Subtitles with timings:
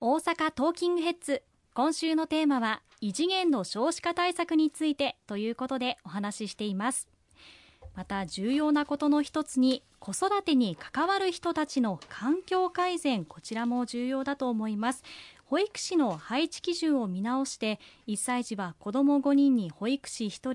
[0.00, 1.42] 大阪トーキングヘッズ。
[1.74, 7.08] 今週のテーマは異次元の少子化対策についてということでお話ししています。
[7.96, 15.02] また重要なことの一つに子育てに関わる人たちの環境改善こちらも重要だと思います。
[15.48, 20.52] 保育士の配置基準を見直して1歳児は子ども5人に保育士1人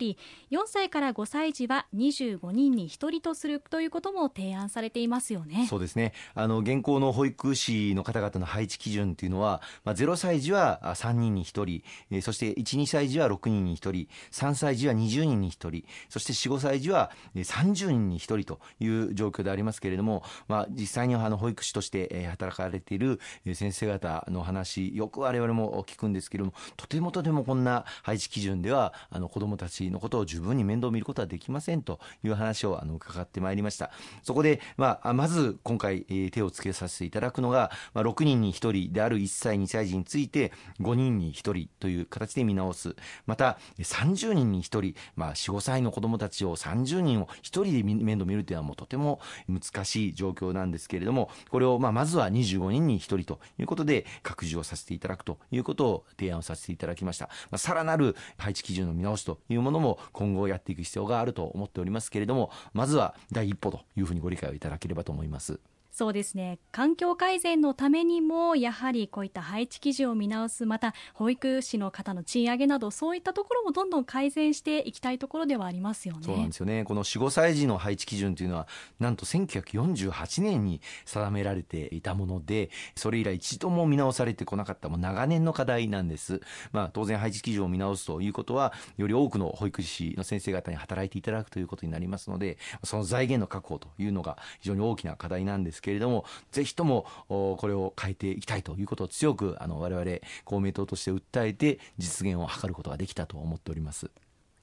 [0.51, 5.65] 4歳から5歳児は25人に1人とするということも提案されていますよね。
[5.67, 6.13] そうですね。
[6.35, 23.19] あの現行の保育士の方々の配置基準というのは、まあ、0歳児は3人に1人そして12歳児は6人に1人3歳児は20人に1人そして45歳児は30人に1人という状況でありますけれども、まあ、実際にあの保育士として働かれている
[23.55, 33.91] 先生方の話よく我々も聞くんですけれどもとてもとてもこんな配置基準ではあの子どもたちのことを十分に面倒を見ることはできませんという話をあの伺ってまいりました。
[34.23, 42.95] そこで、まあ、まず今回、えー、手をつけさせていただくのが、まあ、6人に1人である1歳2歳児について5人に1人という形で見直す。
[43.25, 65.59] また30人に1人、まあ、45歳の子どもたちを30人を1人で面倒見るというのはもうとても難しい状況なんですけれどもこれをまあまずは25人に1人ということで拡充をささせていただくということを提案させていただきました、まあ、さらなる配置基準の見直しというものも今後やっていく必要があると思っておりますけれどもまずは第一歩というふうにご理解をいただければと思います。
[65.93, 66.57] そうですね。
[66.71, 76.21] 環境改善のためにもやはりこういった配置基準を見直すまた保育士の方の賃上げなどそういったところもどんどん改善していきたいところではありますよね。
[76.23, 76.83] そうなんですよね。
[76.83, 78.67] この45歳児の配置基準というのは
[78.99, 104.05] なんと1948年に定められていたものでそれ以来一度も見直されてこなかったもう長年の課題なんですまあ当然配置基準を見直すということはより多くの保育士の先生方に働いていただくということになりますのでその財源の確保というのが非常に大きな課題なんですけれどもぜひともこれを変えていきたいということを強くあの我々公明党として訴えて実現を図ることができたと思っております。
[104.05, 104.11] わ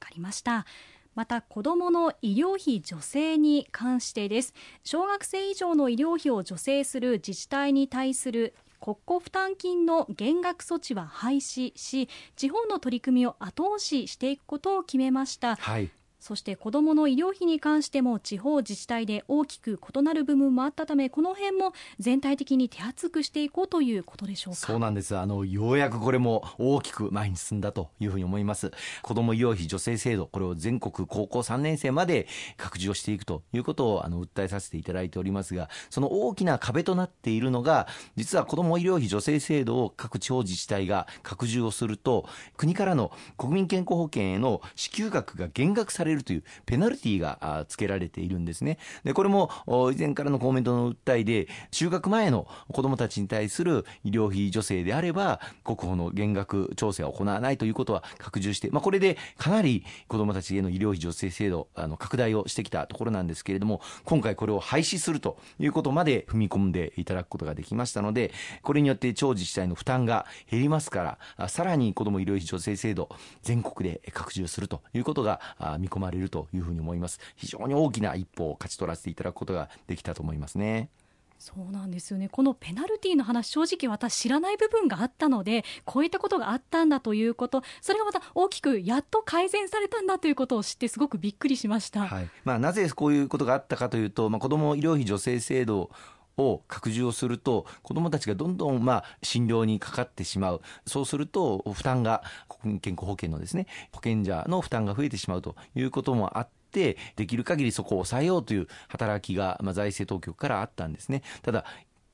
[0.01, 0.67] かりました。
[1.15, 4.55] また子どもの医療費助成に関してです。
[4.85, 24.61] 小学生以上の医療費を助成する自治体に対する国庫負担金の減額措置は廃止し地方の取り組みを後押ししていくことを決めました、はい、そして子どもの医療費に関しても地方自治体で大きく異なる部分もあったためこの辺も全体的に手厚くしていこうということでしょうか？
[24.61, 25.17] そうなんです。
[25.17, 28.71] あのようやくこれも大きく前に進んだというふうに思います
[29.03, 32.27] 子ども医療費助成制度これを全国高校3年生まで
[32.57, 37.87] 拡充をしていくということをあの訴えさせていただいておりますがその大きな壁となっているのが
[38.17, 42.27] 実は子ども医療費助成制度を各地方自治体が拡充をすると
[42.57, 48.79] 国からの国民健康保険への支給額が減額されれるというペナルティーがつけられているんですね。
[49.05, 49.51] で、これも
[49.93, 68.33] 以前からの公明党の訴えで、就学前の子どもたちに対する医療費助成であれば、国保の減額調整は行わないということは拡充して、まあ、これでかなり子どもたちへの医療費助成制度、あの拡大をしてきたところなんですけれども、今回これを廃止するということまで踏み込んでいただくことができましたので、
[68.63, 73.09] これによって地方自治体の負担が減りますから、さらに子ども医療費助成制度、
[73.43, 75.41] 全国で拡充するということが
[75.79, 77.21] 見込込まれるというふうに思います。
[77.37, 80.89] 非常に大きな一歩を勝ち取らせていただくことができたと思いますね。
[81.39, 82.29] そうなんですよね。
[82.29, 92.29] このペナルティーの話正直私知らない部分があったのでこういったことがあったんだということそれがまた大きくやっと改善されたんだということを知ってすごくびっくりしました、はい。
[92.45, 95.91] まあ、なぜこういうことがあったかというと、まあ、子ども医療費助成制度
[96.41, 111.23] を拡充をすると子どもたちがどんどんまあ診療にかかってしまうそうすると負担が国民健康保険のですね保険者の負担が増えてしまうということもあってできる限りそこを抑えようという働きが、まあ、財政当局からあったんですね。
[111.43, 111.65] ただ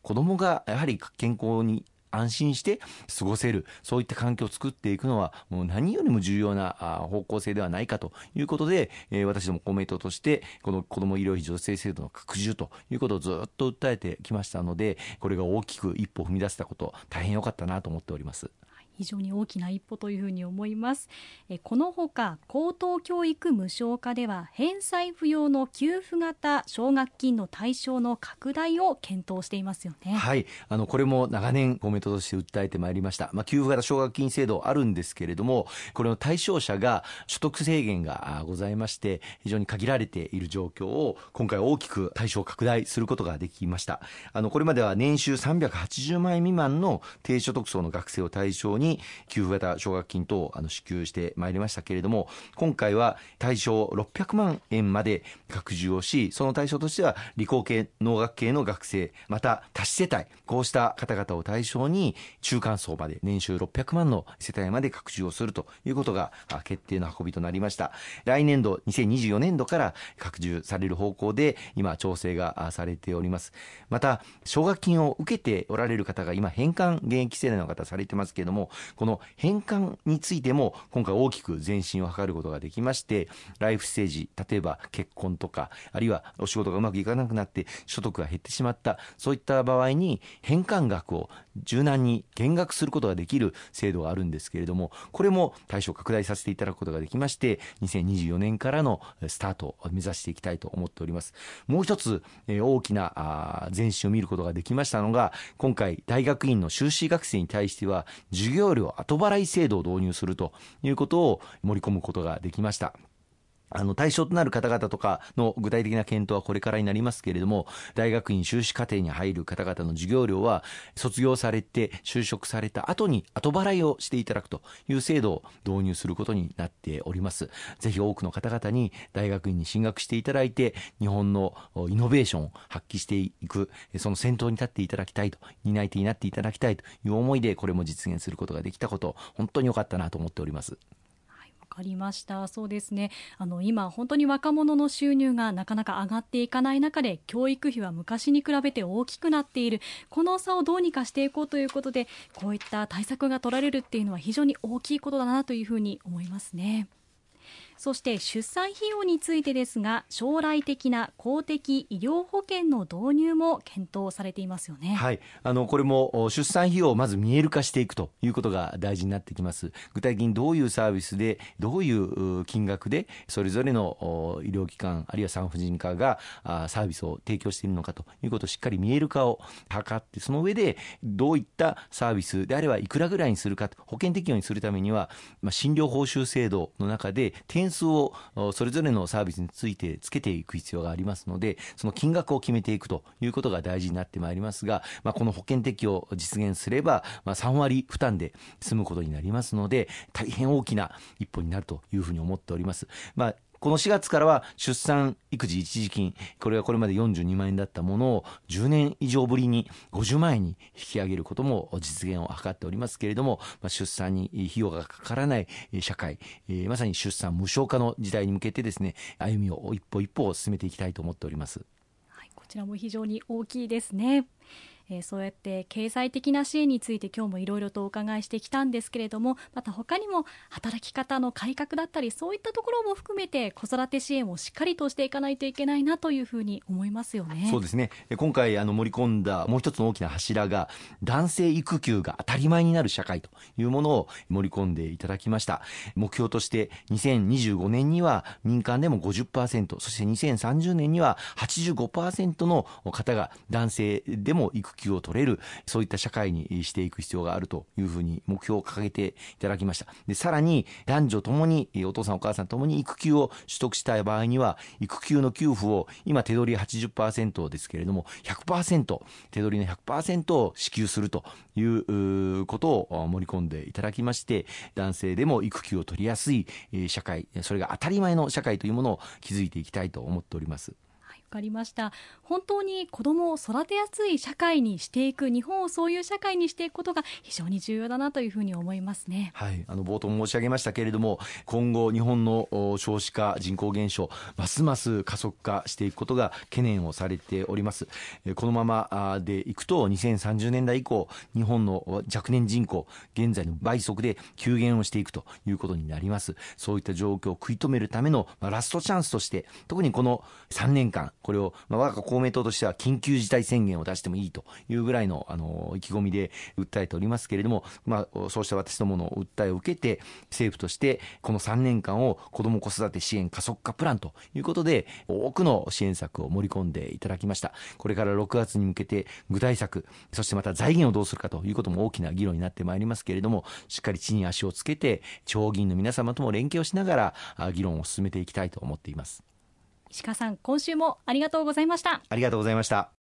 [0.03, 1.85] 子どもがやはり健康に
[2.17, 2.81] 安心して
[3.19, 6.77] 過ごせるそういった環境を作っていくのはもう何よりも重要な
[7.11, 18.51] 方向性ではないかということで、えー、私ども公明党としてこの子ども医療費助成制度の拡充ということをずっと訴えてきましたのでこれが大きく一歩踏み出せたこと大変良かったなと思っております。
[18.97, 21.09] 非常に大きな一歩というふうに思います。
[21.49, 30.13] えこのほか高等教育無償化では返済不要の給付型奨学金の対象の拡大を検討していますよね。
[30.15, 30.47] はい。
[30.69, 33.31] あのこれも長年公明党として訴えてまいりました。
[33.33, 44.01] まあ給付型奨学金制度あるんですけれどもこれの対象者が所得制限がございまして非常に限られている状況を今回大きく対象拡大することができました。
[44.33, 66.33] あのこれまでは年収380万円未満の低所得層の学生を対象に給付型奨学金等をあの支給してまいりましたけれども今回は対象600万円まで拡充をしその対象としては理工系農学系の学生また多子世帯こうした方々を対象にのに中間層まで年収600万の世帯まで拡充をするということが
[66.65, 67.93] 決定の運びとなりました。
[68.25, 73.53] 来年度2024年度から拡充される方向で今調整がされております。
[73.89, 83.29] また奨学金を受けておられる方が今返還現役世代の方されてますけれどもこの返還についても今回大きく前進を図ることができまして
[83.59, 91.29] ライフステージ例えば結婚とかあるいはお仕事がうまくいかなくなって所得が減ってしまったそういった場合に返還額を
[91.77, 101.35] 柔軟に減額することができる制度があるんですけれどもこれも対象拡大させていただくことができまして2024年からのスタートを目指していきたいと思っております。
[101.67, 110.53] もう一つ大きな前進を見ることができましたのが今回大学院の修士学生に対しては授業料後払い制度を導入すると
[110.83, 112.95] いうことを盛り込むことができました。
[113.71, 120.63] あの対象となる方々とかの具体的な検討はこれからになりますけれども大学院修士課程に入る方々の授業料は
[120.95, 127.51] 卒業されて就職された後に後払いをしていただくという制度を導入することになっております。
[127.79, 131.55] ぜひ多くの方々に大学院に進学していただいて日本の
[131.89, 140.79] イノベーションを発揮していくその先頭に立っていただきたいと担い手になっていただきたいという思いでこれも実現することができたこと本当に良かったなと思っております。
[141.77, 142.49] かりました。
[142.49, 143.11] そうですね。
[143.37, 149.81] あの今本当に若者の収入がなかなか上がっていかない中で教育費は昔に比べて大きくなっている。
[150.09, 156.89] この差をどうにかしていこうということでこういった対策が取られるっていうのは非常に大きいことだなというふうに思いますね。
[157.77, 164.95] そして出産費用についてですが将来的な公的医療保険の導入も検討されていますよね。
[164.95, 169.73] はい、あのこれも出産費用をまず見える化していくということが大事になってきます。
[169.95, 176.19] 具体的にどういうサービスでどういう金額でそれぞれの医療機関あるいは産婦人科が
[176.69, 179.41] サービスを提供しているのかということをしっかり見える化を
[179.71, 185.11] 図ってその上でどういったサービスであればいくらぐらいにするか保険適用にするためには、
[185.43, 187.35] まあ、診療報酬制度の中で
[187.67, 188.13] 点数を
[188.53, 202.87] それぞれのサービスについてつけていく必要がありますのでその金額を決めていくということが大事になってまいりますが、まあ、この保険適用を実現すれば、まあ、3割負担で済むことになりますので大変大きな一歩になるというふうに思っております。
[203.15, 215.47] まあこの4月からは出産育児一時金これがこれまで42万円だったものを10年以上ぶりに50万円に引き上げることも実現を図っておりますけれども、まあ、出産に費用がかからない
[215.81, 216.19] 社会、
[216.67, 221.65] まさに出産無償化の時代に向けてですね歩みを一歩一歩進めていきたいと思っております。
[222.09, 224.27] はい、こちらも非常に大きいですね。
[224.89, 237.49] えー、そうやって経済的な支援について今日もいろいろとお伺いしてきたんですけれどもまた他にも働き方の改革だったりそういったところも含めて子育て支援をしっかりとしていかないといけないなというふうに思いますよね。
[237.51, 240.69] そうですね今回あの盛り込んだもう一つの大きな柱が
[241.03, 245.63] 男性育休が当たり前になる社会というものを盛り込んでいただきました
[245.95, 269.01] 目標として2025年には民間でも50%そして2030年には85%の方が男性でも育休を取れるそういった社会にしていく必要があるというふうに目標を掲げていただきましたでさらに男女ともにお父さんお母さんともに育休を取得したい場合には育休の給付を今手取り80%ですけれども100%
[269.31, 271.25] 手取りの100%を支給すると
[271.57, 276.47] いうことを盛り込んでいただきまして男性でも育休を取りやすい
[276.89, 280.75] 社会それが当たり前の社会というものを築いていきたいと思っております。
[281.37, 281.93] かりました。
[282.23, 289.33] 本当に子どもを育てやすい社会にしていく日本をそういう社会にしていくことが非常に重要だなというふうに思いますね。
[289.35, 289.65] はい。
[289.69, 297.87] あの冒頭申し上げましたけれども今後日本の少子化人口減少ますます加速化していくことが懸念をされております。
[298.35, 306.35] このままでいくと2030年代以降日本の若年人口現在の倍速で急減をしていくということになります。
[306.57, 327.53] そういった状況を食い止めるためのラストチャンスとして特にこの3年間これを、まあ、我が公明党としては緊急事態宣言を出してもいいというぐらいの、あの、意気込みで訴えておりますけれども、まあ、そうした私どもの訴えを受けて、政府としてこの3年間を子ども子育て支援加速化プランということで、多くの支援策を盛り込んでいただきました。
[327.77, 339.25] これから6月に向けて具体策、そしてまた財源をどうするかということも大きな議論になってまいりますけれども、しっかり地に足をつけて、地方議員の皆様とも連携をしながら、議論を進めていきたいと思っています。
[339.91, 342.03] 石川さん今週もありがとうございました。
[342.09, 342.93] ありがとうございました。